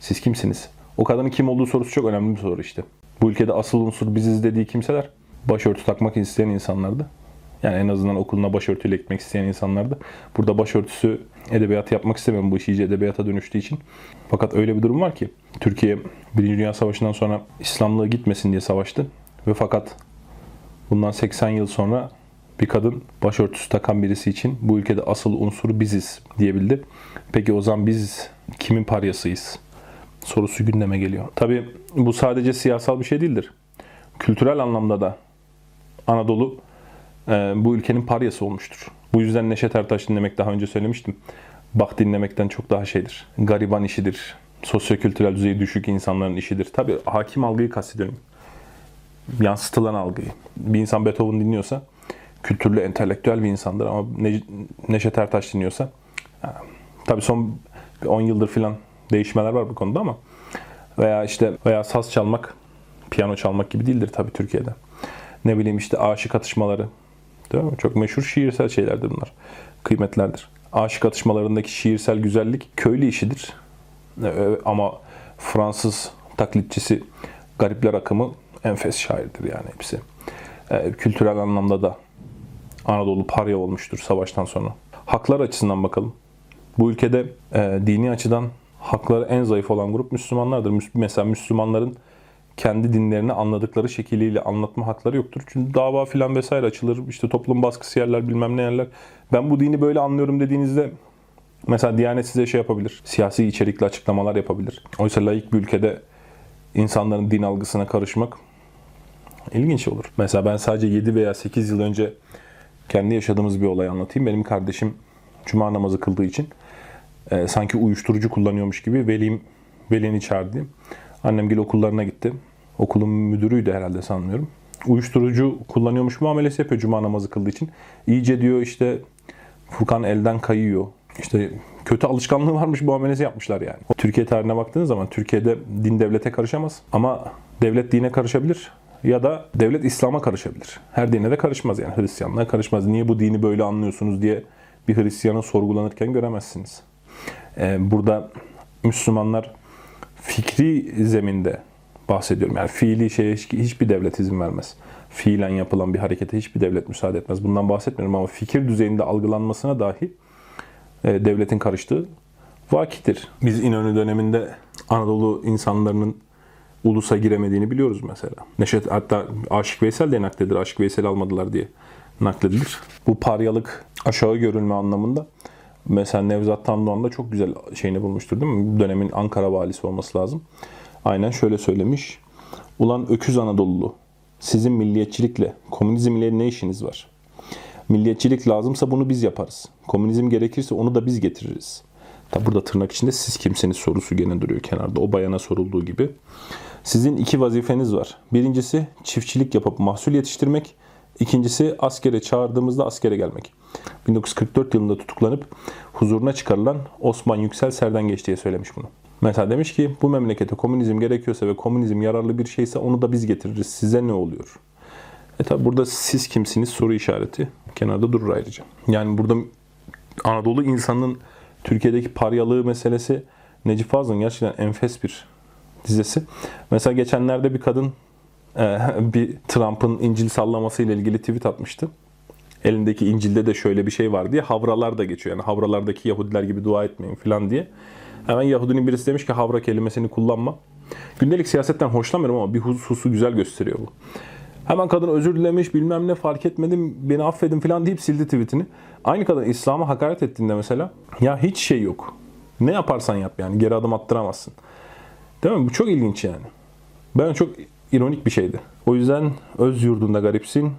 Siz 0.00 0.20
kimsiniz? 0.20 0.70
O 0.96 1.04
kadının 1.04 1.30
kim 1.30 1.48
olduğu 1.48 1.66
sorusu 1.66 1.90
çok 1.90 2.04
önemli 2.04 2.36
bir 2.36 2.40
soru 2.40 2.60
işte. 2.60 2.82
Bu 3.22 3.30
ülkede 3.30 3.52
asıl 3.52 3.80
unsur 3.80 4.14
biziz 4.14 4.44
dediği 4.44 4.66
kimseler 4.66 5.10
başörtü 5.44 5.84
takmak 5.84 6.16
isteyen 6.16 6.48
insanlardı. 6.48 7.06
Yani 7.66 7.76
en 7.76 7.88
azından 7.88 8.16
okuluna 8.16 8.52
başörtüyle 8.52 8.96
gitmek 8.96 9.20
isteyen 9.20 9.44
insanlardı. 9.44 9.98
Burada 10.36 10.58
başörtüsü 10.58 11.20
edebiyat 11.50 11.92
yapmak 11.92 12.16
istemem 12.16 12.50
bu 12.50 12.56
iş 12.56 12.68
iyice 12.68 12.82
edebiyata 12.82 13.26
dönüştüğü 13.26 13.58
için. 13.58 13.78
Fakat 14.28 14.54
öyle 14.54 14.76
bir 14.76 14.82
durum 14.82 15.00
var 15.00 15.14
ki 15.14 15.28
Türkiye 15.60 15.98
Birinci 16.34 16.58
Dünya 16.58 16.74
Savaşı'ndan 16.74 17.12
sonra 17.12 17.40
İslamlığı 17.60 18.08
gitmesin 18.08 18.50
diye 18.50 18.60
savaştı. 18.60 19.06
Ve 19.46 19.54
fakat 19.54 19.96
bundan 20.90 21.10
80 21.10 21.48
yıl 21.48 21.66
sonra 21.66 22.10
bir 22.60 22.66
kadın 22.66 23.02
başörtüsü 23.22 23.68
takan 23.68 24.02
birisi 24.02 24.30
için 24.30 24.58
bu 24.60 24.78
ülkede 24.78 25.02
asıl 25.02 25.32
unsur 25.32 25.80
biziz 25.80 26.22
diyebildi. 26.38 26.82
Peki 27.32 27.52
o 27.52 27.60
zaman 27.60 27.86
biz 27.86 28.30
kimin 28.58 28.84
paryasıyız? 28.84 29.58
Sorusu 30.24 30.66
gündeme 30.66 30.98
geliyor. 30.98 31.28
Tabi 31.34 31.68
bu 31.96 32.12
sadece 32.12 32.52
siyasal 32.52 33.00
bir 33.00 33.04
şey 33.04 33.20
değildir. 33.20 33.52
Kültürel 34.18 34.58
anlamda 34.58 35.00
da 35.00 35.16
Anadolu 36.06 36.65
bu 37.64 37.76
ülkenin 37.76 38.02
paryası 38.02 38.44
olmuştur. 38.44 38.86
Bu 39.14 39.20
yüzden 39.20 39.50
Neşet 39.50 39.76
Ertaş 39.76 40.08
dinlemek 40.08 40.38
daha 40.38 40.50
önce 40.50 40.66
söylemiştim. 40.66 41.16
Bak 41.74 41.98
dinlemekten 41.98 42.48
çok 42.48 42.70
daha 42.70 42.84
şeydir. 42.84 43.26
Gariban 43.38 43.84
işidir. 43.84 44.34
Sosyokültürel 44.62 45.36
düzeyi 45.36 45.58
düşük 45.58 45.88
insanların 45.88 46.36
işidir. 46.36 46.64
Tabi 46.72 46.96
hakim 47.04 47.44
algıyı 47.44 47.70
kastediyorum. 47.70 48.16
Yansıtılan 49.40 49.94
algıyı. 49.94 50.28
Bir 50.56 50.80
insan 50.80 51.04
Beethoven 51.04 51.40
dinliyorsa 51.40 51.82
kültürlü, 52.42 52.80
entelektüel 52.80 53.42
bir 53.42 53.48
insandır 53.48 53.86
ama 53.86 54.06
ne, 54.18 54.40
Neşet 54.88 55.18
Ertaş 55.18 55.54
dinliyorsa 55.54 55.90
tabi 57.06 57.22
son 57.22 57.58
10 58.06 58.20
yıldır 58.20 58.48
filan 58.48 58.76
değişmeler 59.10 59.50
var 59.50 59.68
bu 59.68 59.74
konuda 59.74 60.00
ama 60.00 60.16
veya 60.98 61.24
işte 61.24 61.52
veya 61.66 61.84
saz 61.84 62.12
çalmak, 62.12 62.54
piyano 63.10 63.36
çalmak 63.36 63.70
gibi 63.70 63.86
değildir 63.86 64.08
tabi 64.08 64.30
Türkiye'de. 64.30 64.70
Ne 65.44 65.58
bileyim 65.58 65.78
işte 65.78 65.98
aşık 65.98 66.34
atışmaları, 66.34 66.86
Değil 67.52 67.64
mi? 67.64 67.72
Çok 67.78 67.96
meşhur 67.96 68.22
şiirsel 68.22 68.68
şeylerdir 68.68 69.10
bunlar. 69.10 69.32
Kıymetlerdir. 69.82 70.48
Aşık 70.72 71.04
atışmalarındaki 71.04 71.72
şiirsel 71.72 72.18
güzellik 72.18 72.76
köylü 72.76 73.06
işidir. 73.06 73.52
Ee, 74.22 74.32
ama 74.64 74.92
Fransız 75.38 76.10
taklitçisi 76.36 77.04
garipler 77.58 77.94
akımı 77.94 78.30
enfes 78.64 78.96
şairdir 78.96 79.44
yani 79.44 79.66
hepsi. 79.72 80.00
Ee, 80.70 80.92
kültürel 80.92 81.36
anlamda 81.38 81.82
da 81.82 81.96
Anadolu 82.84 83.26
parya 83.26 83.58
olmuştur 83.58 83.98
savaştan 83.98 84.44
sonra. 84.44 84.74
Haklar 85.06 85.40
açısından 85.40 85.82
bakalım. 85.82 86.14
Bu 86.78 86.90
ülkede 86.90 87.26
e, 87.54 87.80
dini 87.86 88.10
açıdan 88.10 88.48
hakları 88.80 89.24
en 89.24 89.44
zayıf 89.44 89.70
olan 89.70 89.92
grup 89.92 90.12
Müslümanlardır. 90.12 90.82
Mesela 90.94 91.24
Müslümanların 91.24 91.96
kendi 92.56 92.92
dinlerini 92.92 93.32
anladıkları 93.32 93.88
şekliyle 93.88 94.40
anlatma 94.40 94.86
hakları 94.86 95.16
yoktur. 95.16 95.42
Çünkü 95.46 95.74
dava 95.74 96.04
filan 96.04 96.36
vesaire 96.36 96.66
açılır. 96.66 97.08
İşte 97.08 97.28
toplum 97.28 97.62
baskısı 97.62 97.98
yerler 97.98 98.28
bilmem 98.28 98.56
ne 98.56 98.62
yerler. 98.62 98.86
Ben 99.32 99.50
bu 99.50 99.60
dini 99.60 99.80
böyle 99.80 100.00
anlıyorum 100.00 100.40
dediğinizde 100.40 100.90
mesela 101.66 101.98
Diyanet 101.98 102.26
size 102.26 102.46
şey 102.46 102.58
yapabilir. 102.58 103.00
Siyasi 103.04 103.46
içerikli 103.46 103.84
açıklamalar 103.84 104.36
yapabilir. 104.36 104.84
Oysa 104.98 105.26
layık 105.26 105.52
bir 105.52 105.58
ülkede 105.58 106.02
insanların 106.74 107.30
din 107.30 107.42
algısına 107.42 107.86
karışmak 107.86 108.36
ilginç 109.52 109.88
olur. 109.88 110.04
Mesela 110.16 110.44
ben 110.44 110.56
sadece 110.56 110.86
7 110.86 111.14
veya 111.14 111.34
8 111.34 111.70
yıl 111.70 111.80
önce 111.80 112.14
kendi 112.88 113.14
yaşadığımız 113.14 113.60
bir 113.60 113.66
olay 113.66 113.88
anlatayım. 113.88 114.26
Benim 114.26 114.42
kardeşim 114.42 114.94
cuma 115.46 115.72
namazı 115.72 116.00
kıldığı 116.00 116.24
için 116.24 116.48
e, 117.30 117.48
sanki 117.48 117.76
uyuşturucu 117.76 118.30
kullanıyormuş 118.30 118.82
gibi 118.82 119.06
velim 119.06 119.40
velini 119.90 120.20
çağırdı. 120.20 120.66
Annem 121.26 121.48
gel 121.48 121.58
okullarına 121.58 122.04
gitti. 122.04 122.32
Okulun 122.78 123.08
müdürüydü 123.08 123.72
herhalde 123.72 124.02
sanmıyorum. 124.02 124.48
Uyuşturucu 124.86 125.58
kullanıyormuş 125.68 126.20
muamelesi 126.20 126.62
yapıyor 126.62 126.80
cuma 126.80 127.02
namazı 127.02 127.30
kıldığı 127.30 127.50
için. 127.50 127.70
İyice 128.06 128.40
diyor 128.40 128.60
işte 128.60 128.98
Furkan 129.70 130.02
elden 130.02 130.38
kayıyor. 130.38 130.86
İşte 131.18 131.50
kötü 131.84 132.06
alışkanlığı 132.06 132.54
varmış 132.54 132.82
muamelesi 132.82 133.22
yapmışlar 133.22 133.60
yani. 133.60 133.78
Türkiye 133.96 134.26
tarihine 134.26 134.56
baktığınız 134.56 134.88
zaman 134.88 135.10
Türkiye'de 135.10 135.56
din 135.84 135.98
devlete 135.98 136.32
karışamaz 136.32 136.82
ama 136.92 137.32
devlet 137.62 137.92
dine 137.92 138.12
karışabilir 138.12 138.72
ya 139.04 139.22
da 139.22 139.44
devlet 139.54 139.84
İslam'a 139.84 140.20
karışabilir. 140.20 140.80
Her 140.92 141.12
dine 141.12 141.30
de 141.30 141.36
karışmaz 141.36 141.78
yani 141.78 141.96
Hristiyanlığa 141.96 142.48
karışmaz. 142.48 142.86
Niye 142.86 143.08
bu 143.08 143.20
dini 143.20 143.42
böyle 143.42 143.62
anlıyorsunuz 143.62 144.22
diye 144.22 144.42
bir 144.88 144.96
Hristiyanı 144.96 145.42
sorgulanırken 145.42 146.12
göremezsiniz. 146.12 146.82
Ee, 147.58 147.90
burada 147.90 148.30
Müslümanlar 148.84 149.54
fikri 150.26 151.04
zeminde 151.04 151.60
bahsediyorum. 152.08 152.56
Yani 152.56 152.68
fiili 152.68 153.10
şeye 153.10 153.34
hiç- 153.34 153.52
hiçbir 153.52 153.88
devlet 153.88 154.20
izin 154.20 154.40
vermez. 154.40 154.74
Fiilen 155.10 155.48
yapılan 155.48 155.94
bir 155.94 155.98
harekete 155.98 156.38
hiçbir 156.38 156.60
devlet 156.60 156.88
müsaade 156.88 157.18
etmez. 157.18 157.44
Bundan 157.44 157.68
bahsetmiyorum 157.68 158.14
ama 158.14 158.26
fikir 158.26 158.68
düzeyinde 158.68 159.02
algılanmasına 159.02 159.80
dahi 159.80 160.12
e, 161.04 161.24
devletin 161.24 161.58
karıştığı 161.58 162.08
vakidir. 162.72 163.28
Biz 163.42 163.64
İnönü 163.64 163.96
döneminde 163.96 164.48
Anadolu 164.88 165.42
insanlarının 165.44 166.16
ulusa 166.84 167.16
giremediğini 167.16 167.70
biliyoruz 167.70 168.00
mesela. 168.02 168.34
Neşet 168.58 168.90
hatta 168.90 169.24
Aşık 169.50 169.82
Veysel 169.82 170.12
de 170.12 170.22
nakledilir. 170.22 170.56
Aşık 170.56 170.80
Veysel'i 170.80 171.06
almadılar 171.06 171.52
diye 171.52 171.68
nakledilir. 172.20 172.78
Bu 173.06 173.20
paryalık 173.20 173.84
aşağı 174.04 174.36
görülme 174.36 174.74
anlamında 174.74 175.26
mesela 175.88 176.22
Nevzat 176.22 176.64
Tandoğan 176.64 177.04
da 177.04 177.08
çok 177.08 177.32
güzel 177.32 177.54
şeyini 177.74 178.02
bulmuştur 178.02 178.40
değil 178.40 178.52
mi? 178.52 178.80
Dönemin 178.80 179.10
Ankara 179.12 179.52
valisi 179.52 179.86
olması 179.86 180.18
lazım. 180.18 180.42
Aynen 181.04 181.30
şöyle 181.30 181.58
söylemiş. 181.58 182.18
Ulan 182.78 183.06
öküz 183.10 183.38
Anadolulu 183.38 183.94
sizin 184.40 184.72
milliyetçilikle, 184.72 185.54
komünizmle 185.70 186.38
ne 186.38 186.48
işiniz 186.48 186.84
var? 186.84 187.10
Milliyetçilik 187.88 188.48
lazımsa 188.48 188.90
bunu 188.90 189.08
biz 189.08 189.22
yaparız. 189.22 189.68
Komünizm 189.86 190.30
gerekirse 190.30 190.74
onu 190.74 190.94
da 190.94 191.06
biz 191.06 191.20
getiririz. 191.20 191.82
Tabi 192.30 192.46
burada 192.46 192.64
tırnak 192.64 192.92
içinde 192.92 193.12
siz 193.12 193.36
kimseniz 193.36 193.76
sorusu 193.76 194.16
gene 194.16 194.40
duruyor 194.40 194.60
kenarda. 194.60 195.00
O 195.00 195.12
bayana 195.12 195.38
sorulduğu 195.38 195.84
gibi. 195.84 196.10
Sizin 196.84 197.16
iki 197.16 197.40
vazifeniz 197.40 197.94
var. 197.94 198.18
Birincisi 198.32 198.88
çiftçilik 199.04 199.54
yapıp 199.54 199.78
mahsul 199.78 200.12
yetiştirmek. 200.12 200.74
İkincisi 201.20 201.76
askere 201.78 202.20
çağırdığımızda 202.20 202.86
askere 202.86 203.16
gelmek. 203.16 203.52
1944 204.08 204.74
yılında 204.74 204.98
tutuklanıp 204.98 205.44
huzuruna 205.92 206.32
çıkarılan 206.32 206.76
Osman 207.00 207.36
Yüksel 207.36 207.70
Serden 207.70 208.08
Geç 208.08 208.26
diye 208.26 208.36
söylemiş 208.36 208.76
bunu. 208.76 208.86
Mesela 209.20 209.50
demiş 209.50 209.74
ki 209.74 209.96
bu 210.02 210.08
memlekete 210.08 210.56
komünizm 210.56 211.00
gerekiyorsa 211.00 211.46
ve 211.46 211.56
komünizm 211.56 212.02
yararlı 212.02 212.38
bir 212.38 212.46
şeyse 212.46 212.78
onu 212.78 213.02
da 213.02 213.12
biz 213.12 213.26
getiririz. 213.26 213.66
Size 213.66 214.06
ne 214.06 214.12
oluyor? 214.12 214.58
E 215.40 215.44
tabi 215.44 215.64
burada 215.64 215.86
siz 215.86 216.28
kimsiniz 216.28 216.68
soru 216.68 216.94
işareti 216.94 217.48
kenarda 217.74 218.12
durur 218.12 218.30
ayrıca. 218.30 218.64
Yani 218.88 219.18
burada 219.18 219.34
Anadolu 220.24 220.64
insanının 220.64 221.18
Türkiye'deki 221.64 222.08
paryalığı 222.08 222.64
meselesi 222.64 223.22
Necip 223.64 223.88
Fazıl'ın 223.90 224.20
gerçekten 224.20 224.64
enfes 224.64 225.04
bir 225.04 225.26
dizesi. 225.86 226.22
Mesela 226.70 226.94
geçenlerde 226.94 227.54
bir 227.54 227.60
kadın 227.60 227.92
bir 229.00 229.36
Trump'ın 229.48 229.98
İncil 229.98 230.28
sallaması 230.28 230.82
ile 230.82 230.94
ilgili 230.94 231.18
tweet 231.18 231.46
atmıştı. 231.46 231.88
Elindeki 232.64 233.06
İncil'de 233.06 233.46
de 233.46 233.54
şöyle 233.54 233.86
bir 233.86 233.90
şey 233.90 234.12
var 234.12 234.32
diye 234.32 234.42
havralar 234.42 234.98
da 234.98 235.04
geçiyor. 235.04 235.36
Yani 235.36 235.44
havralardaki 235.44 236.08
Yahudiler 236.08 236.42
gibi 236.42 236.64
dua 236.64 236.84
etmeyin 236.84 237.14
falan 237.14 237.50
diye. 237.50 237.68
Hemen 238.26 238.42
Yahudinin 238.42 238.86
birisi 238.86 239.06
demiş 239.06 239.26
ki 239.26 239.32
havra 239.32 239.62
kelimesini 239.62 240.08
kullanma. 240.08 240.58
Gündelik 241.18 241.48
siyasetten 241.48 241.88
hoşlanmıyorum 241.88 242.40
ama 242.40 242.54
bir 242.54 242.58
hususu 242.58 243.12
güzel 243.12 243.32
gösteriyor 243.32 243.78
bu. 243.78 243.86
Hemen 244.64 244.88
kadın 244.88 245.08
özür 245.08 245.36
dilemiş 245.36 245.74
bilmem 245.74 246.08
ne 246.08 246.14
fark 246.14 246.46
etmedim 246.46 246.96
beni 247.02 247.22
affedin 247.22 247.60
falan 247.60 247.86
deyip 247.86 248.00
sildi 248.00 248.24
tweetini. 248.24 248.66
Aynı 249.04 249.24
kadın 249.24 249.44
İslam'a 249.44 249.88
hakaret 249.88 250.22
ettiğinde 250.22 250.54
mesela 250.54 250.92
ya 251.20 251.42
hiç 251.42 251.58
şey 251.58 251.82
yok. 251.82 252.16
Ne 252.60 252.72
yaparsan 252.72 253.16
yap 253.16 253.32
yani 253.38 253.58
geri 253.58 253.74
adım 253.74 253.92
attıramazsın. 253.92 254.54
Değil 255.44 255.56
mi? 255.56 255.66
Bu 255.66 255.72
çok 255.72 255.88
ilginç 255.88 256.24
yani. 256.24 256.44
Ben 257.14 257.32
çok 257.32 257.48
ironik 257.92 258.26
bir 258.26 258.30
şeydi. 258.30 258.60
O 258.86 258.94
yüzden 258.94 259.32
öz 259.58 259.82
yurdunda 259.82 260.20
garipsin, 260.20 260.72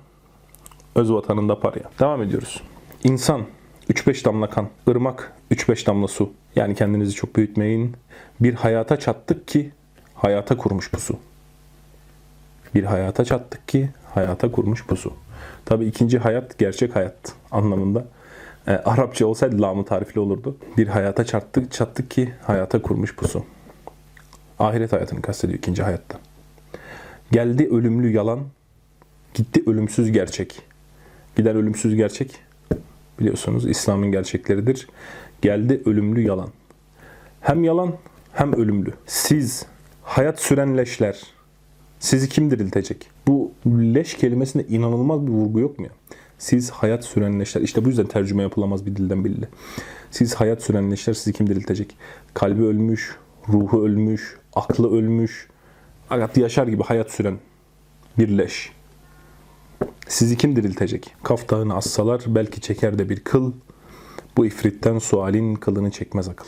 öz 0.96 1.12
vatanında 1.12 1.60
paraya. 1.60 1.90
Devam 2.00 2.22
ediyoruz. 2.22 2.62
İnsan 3.04 3.42
3-5 3.90 4.26
damla 4.26 4.50
kan, 4.50 4.70
ırmak 4.90 5.34
3-5 5.52 5.86
damla 5.86 6.08
su. 6.08 6.32
Yani 6.56 6.76
kendinizi 6.76 7.14
çok 7.14 7.36
büyütmeyin. 7.36 7.96
Bir 8.40 8.54
hayata 8.54 9.00
çattık 9.00 9.48
ki 9.48 9.72
hayata 10.16 10.58
kurmuş 10.58 10.94
bu 10.94 11.00
su. 11.00 11.18
Bir 12.76 12.84
hayata 12.84 13.26
çattık 13.26 13.68
ki 13.68 13.90
hayata 14.14 14.52
kurmuş 14.52 14.86
pusu. 14.86 15.14
Tabi 15.66 15.86
ikinci 15.86 16.20
hayat 16.20 16.58
gerçek 16.58 16.96
hayat 16.96 17.34
anlamında. 17.52 18.06
E, 18.68 18.72
Arapça 18.72 19.28
olsaydı 19.28 19.62
lamı 19.62 19.86
tarifli 19.86 20.20
olurdu. 20.20 20.58
Bir 20.78 20.88
hayata 20.88 21.26
çattık, 21.26 21.72
çattık 21.72 22.12
ki 22.12 22.34
hayata 22.44 22.82
kurmuş 22.82 23.16
pusu. 23.16 23.46
Ahiret 24.60 24.94
hayatını 24.94 25.22
kastediyor 25.22 25.58
ikinci 25.60 25.84
hayatta. 25.84 26.20
Geldi 27.32 27.68
ölümlü 27.72 28.12
yalan, 28.12 28.40
gitti 29.34 29.64
ölümsüz 29.68 30.12
gerçek. 30.12 30.62
Gider 31.36 31.56
ölümsüz 31.56 31.96
gerçek 31.96 32.36
biliyorsunuz 33.20 33.70
İslam'ın 33.70 34.12
gerçekleridir. 34.12 34.88
Geldi 35.42 35.82
ölümlü 35.86 36.22
yalan. 36.22 36.50
Hem 37.42 37.64
yalan 37.64 37.94
hem 38.34 38.54
ölümlü. 38.54 38.94
Siz 39.06 39.66
hayat 40.04 40.40
süren 40.40 40.78
leşler, 40.78 41.22
sizi 42.00 42.30
kim 42.30 42.52
diriltecek? 42.52 43.10
Bu 43.28 43.52
leş 43.68 44.14
kelimesinde 44.14 44.68
inanılmaz 44.68 45.28
bir 45.28 45.32
vurgu 45.32 45.60
yok 45.60 45.80
mu 45.80 45.86
ya? 45.86 45.92
Siz 46.38 46.70
hayat 46.70 47.06
süren 47.06 47.40
leşler. 47.40 47.62
İşte 47.62 47.86
bu 47.86 47.90
yüzden 47.90 48.06
tercüme 48.06 48.44
yapılamaz 48.44 48.86
bir 48.86 48.96
dilden 48.96 49.26
belli. 49.26 49.48
Siz 50.12 50.36
hayat 50.36 50.62
süren 50.62 50.92
leşler 50.92 51.14
sizi 51.14 51.34
kim 51.34 51.48
diriltecek? 51.48 51.98
Kalbi 52.34 52.64
ölmüş, 52.64 53.16
ruhu 53.50 53.86
ölmüş, 53.86 54.38
aklı 54.54 54.98
ölmüş. 54.98 55.48
Hayat 56.10 56.38
yaşar 56.38 56.68
gibi 56.68 56.84
hayat 56.84 57.12
süren 57.12 57.40
bir 58.18 58.38
leş. 58.38 58.72
Sizi 60.08 60.38
kim 60.38 60.56
diriltecek? 60.56 61.16
Kaftağını 61.24 61.76
assalar 61.76 62.24
belki 62.28 62.62
çeker 62.62 63.00
de 63.00 63.10
bir 63.10 63.24
kıl. 63.24 63.54
Bu 64.38 64.46
ifritten 64.46 65.00
sualin 65.00 65.56
kılını 65.56 65.92
çekmez 65.92 66.30
akıl. 66.30 66.46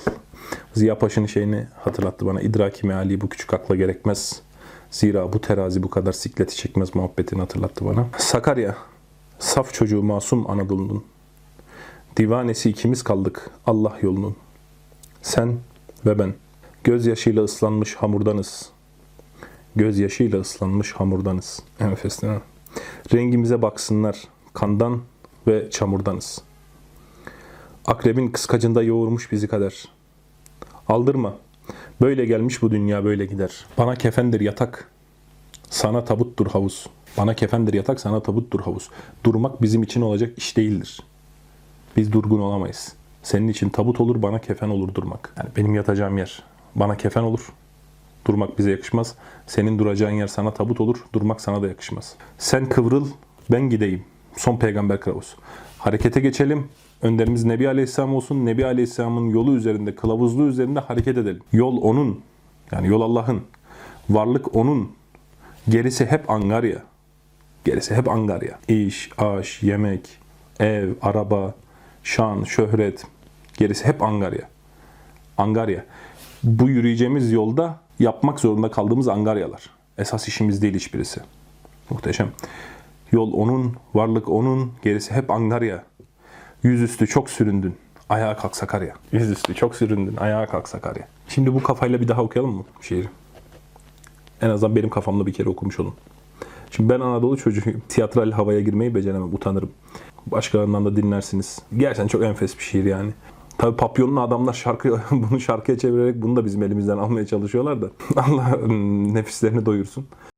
Ziya 0.73 0.99
Paşa'nın 0.99 1.25
şeyini 1.25 1.67
hatırlattı 1.75 2.25
bana. 2.25 2.41
İdraki 2.41 2.87
meali 2.87 3.21
bu 3.21 3.29
küçük 3.29 3.53
akla 3.53 3.75
gerekmez. 3.75 4.41
Zira 4.91 5.33
bu 5.33 5.41
terazi 5.41 5.83
bu 5.83 5.89
kadar 5.89 6.11
sikleti 6.11 6.55
çekmez 6.55 6.95
muhabbetini 6.95 7.39
hatırlattı 7.39 7.85
bana. 7.85 8.07
Sakarya, 8.17 8.77
saf 9.39 9.73
çocuğu 9.73 10.03
masum 10.03 10.49
Anadolu'nun. 10.49 11.03
Divanesi 12.17 12.69
ikimiz 12.69 13.03
kaldık 13.03 13.49
Allah 13.65 13.97
yolunun. 14.01 14.35
Sen 15.21 15.57
ve 16.05 16.19
ben. 16.19 16.33
Gözyaşıyla 16.83 17.43
ıslanmış 17.43 17.95
hamurdanız. 17.95 18.69
Gözyaşıyla 19.75 20.39
ıslanmış 20.39 20.91
hamurdanız. 20.91 21.63
Enfes 21.79 22.21
değil 22.21 22.33
mi? 22.33 22.41
Rengimize 23.13 23.61
baksınlar. 23.61 24.17
Kandan 24.53 25.01
ve 25.47 25.69
çamurdanız. 25.69 26.41
Akrebin 27.85 28.27
kıskacında 28.27 28.83
yoğurmuş 28.83 29.31
bizi 29.31 29.47
kader. 29.47 29.85
Aldırma. 30.87 31.35
Böyle 32.01 32.25
gelmiş 32.25 32.61
bu 32.61 32.71
dünya 32.71 33.03
böyle 33.03 33.25
gider. 33.25 33.65
Bana 33.77 33.95
kefendir 33.95 34.41
yatak. 34.41 34.91
Sana 35.69 36.05
tabuttur 36.05 36.47
havuz. 36.47 36.87
Bana 37.17 37.33
kefendir 37.33 37.73
yatak, 37.73 37.99
sana 37.99 38.23
tabuttur 38.23 38.59
havuz. 38.59 38.89
Durmak 39.23 39.61
bizim 39.61 39.83
için 39.83 40.01
olacak 40.01 40.37
iş 40.37 40.57
değildir. 40.57 41.03
Biz 41.97 42.11
durgun 42.11 42.39
olamayız. 42.39 42.93
Senin 43.23 43.47
için 43.47 43.69
tabut 43.69 43.99
olur, 43.99 44.21
bana 44.21 44.39
kefen 44.39 44.69
olur 44.69 44.95
durmak. 44.95 45.33
Yani 45.37 45.49
benim 45.57 45.75
yatacağım 45.75 46.17
yer 46.17 46.43
bana 46.75 46.97
kefen 46.97 47.23
olur. 47.23 47.49
Durmak 48.29 48.57
bize 48.57 48.71
yakışmaz. 48.71 49.15
Senin 49.47 49.79
duracağın 49.79 50.11
yer 50.11 50.27
sana 50.27 50.53
tabut 50.53 50.81
olur. 50.81 50.97
Durmak 51.13 51.41
sana 51.41 51.61
da 51.61 51.67
yakışmaz. 51.67 52.15
Sen 52.37 52.69
kıvrıl, 52.69 53.07
ben 53.51 53.61
gideyim. 53.61 54.03
Son 54.37 54.57
peygamber 54.57 54.99
kılavuz. 54.99 55.35
Harekete 55.77 56.19
geçelim. 56.19 56.67
Önderimiz 57.01 57.43
Nebi 57.43 57.67
Aleyhisselam 57.67 58.15
olsun. 58.15 58.45
Nebi 58.45 58.65
Aleyhisselam'ın 58.65 59.29
yolu 59.29 59.55
üzerinde, 59.55 59.95
kılavuzluğu 59.95 60.47
üzerinde 60.47 60.79
hareket 60.79 61.17
edelim. 61.17 61.41
Yol 61.53 61.81
onun. 61.81 62.21
Yani 62.71 62.87
yol 62.87 63.01
Allah'ın. 63.01 63.41
Varlık 64.09 64.55
onun. 64.55 64.91
Gerisi 65.69 66.05
hep 66.05 66.29
angarya. 66.29 66.83
Gerisi 67.65 67.95
hep 67.95 68.09
angarya. 68.09 68.59
İş, 68.67 69.09
aş, 69.17 69.63
yemek, 69.63 70.09
ev, 70.59 70.89
araba, 71.01 71.53
şan, 72.03 72.43
şöhret. 72.43 73.05
Gerisi 73.57 73.85
hep 73.85 74.01
angarya. 74.01 74.49
Angarya. 75.37 75.85
Bu 76.43 76.69
yürüyeceğimiz 76.69 77.31
yolda 77.31 77.88
yapmak 77.99 78.39
zorunda 78.39 78.71
kaldığımız 78.71 79.07
angaryalar. 79.07 79.69
Esas 79.97 80.27
işimiz 80.27 80.61
değil 80.61 80.75
hiçbirisi. 80.75 81.21
Muhteşem. 81.89 82.31
Yol 83.11 83.33
onun, 83.33 83.73
varlık 83.93 84.29
onun, 84.29 84.71
gerisi 84.83 85.13
hep 85.13 85.31
angarya. 85.31 85.83
Yüzüstü 86.63 87.07
çok 87.07 87.29
süründün, 87.29 87.75
ayağa 88.09 88.37
kalk 88.37 88.55
Sakarya. 88.55 88.93
Yüzüstü 89.11 89.55
çok 89.55 89.75
süründün, 89.75 90.17
ayağa 90.17 90.45
kalk 90.45 90.67
Sakarya. 90.67 91.07
Şimdi 91.27 91.53
bu 91.53 91.63
kafayla 91.63 92.01
bir 92.01 92.07
daha 92.07 92.23
okuyalım 92.23 92.55
mı 92.55 92.63
şiiri? 92.81 93.07
En 94.41 94.49
azından 94.49 94.75
benim 94.75 94.89
kafamda 94.89 95.25
bir 95.25 95.33
kere 95.33 95.49
okumuş 95.49 95.79
olun. 95.79 95.93
Şimdi 96.71 96.89
ben 96.89 96.99
Anadolu 96.99 97.37
çocuğuyum. 97.37 97.81
Tiyatral 97.89 98.31
havaya 98.31 98.61
girmeyi 98.61 98.95
beceremem, 98.95 99.33
utanırım. 99.33 99.71
Başkalarından 100.27 100.85
da 100.85 100.95
dinlersiniz. 100.95 101.59
Gerçekten 101.77 102.07
çok 102.07 102.23
enfes 102.23 102.57
bir 102.57 102.63
şiir 102.63 102.83
yani. 102.85 103.11
Tabii 103.59 103.77
papyonlu 103.77 104.21
adamlar 104.21 104.53
şarkı 104.53 105.01
bunu 105.11 105.39
şarkıya 105.39 105.77
çevirerek 105.77 106.21
bunu 106.21 106.35
da 106.35 106.45
bizim 106.45 106.63
elimizden 106.63 106.97
almaya 106.97 107.25
çalışıyorlar 107.25 107.81
da. 107.81 107.89
Allah 108.15 108.57
mm, 108.67 109.13
nefislerini 109.13 109.65
doyursun. 109.65 110.05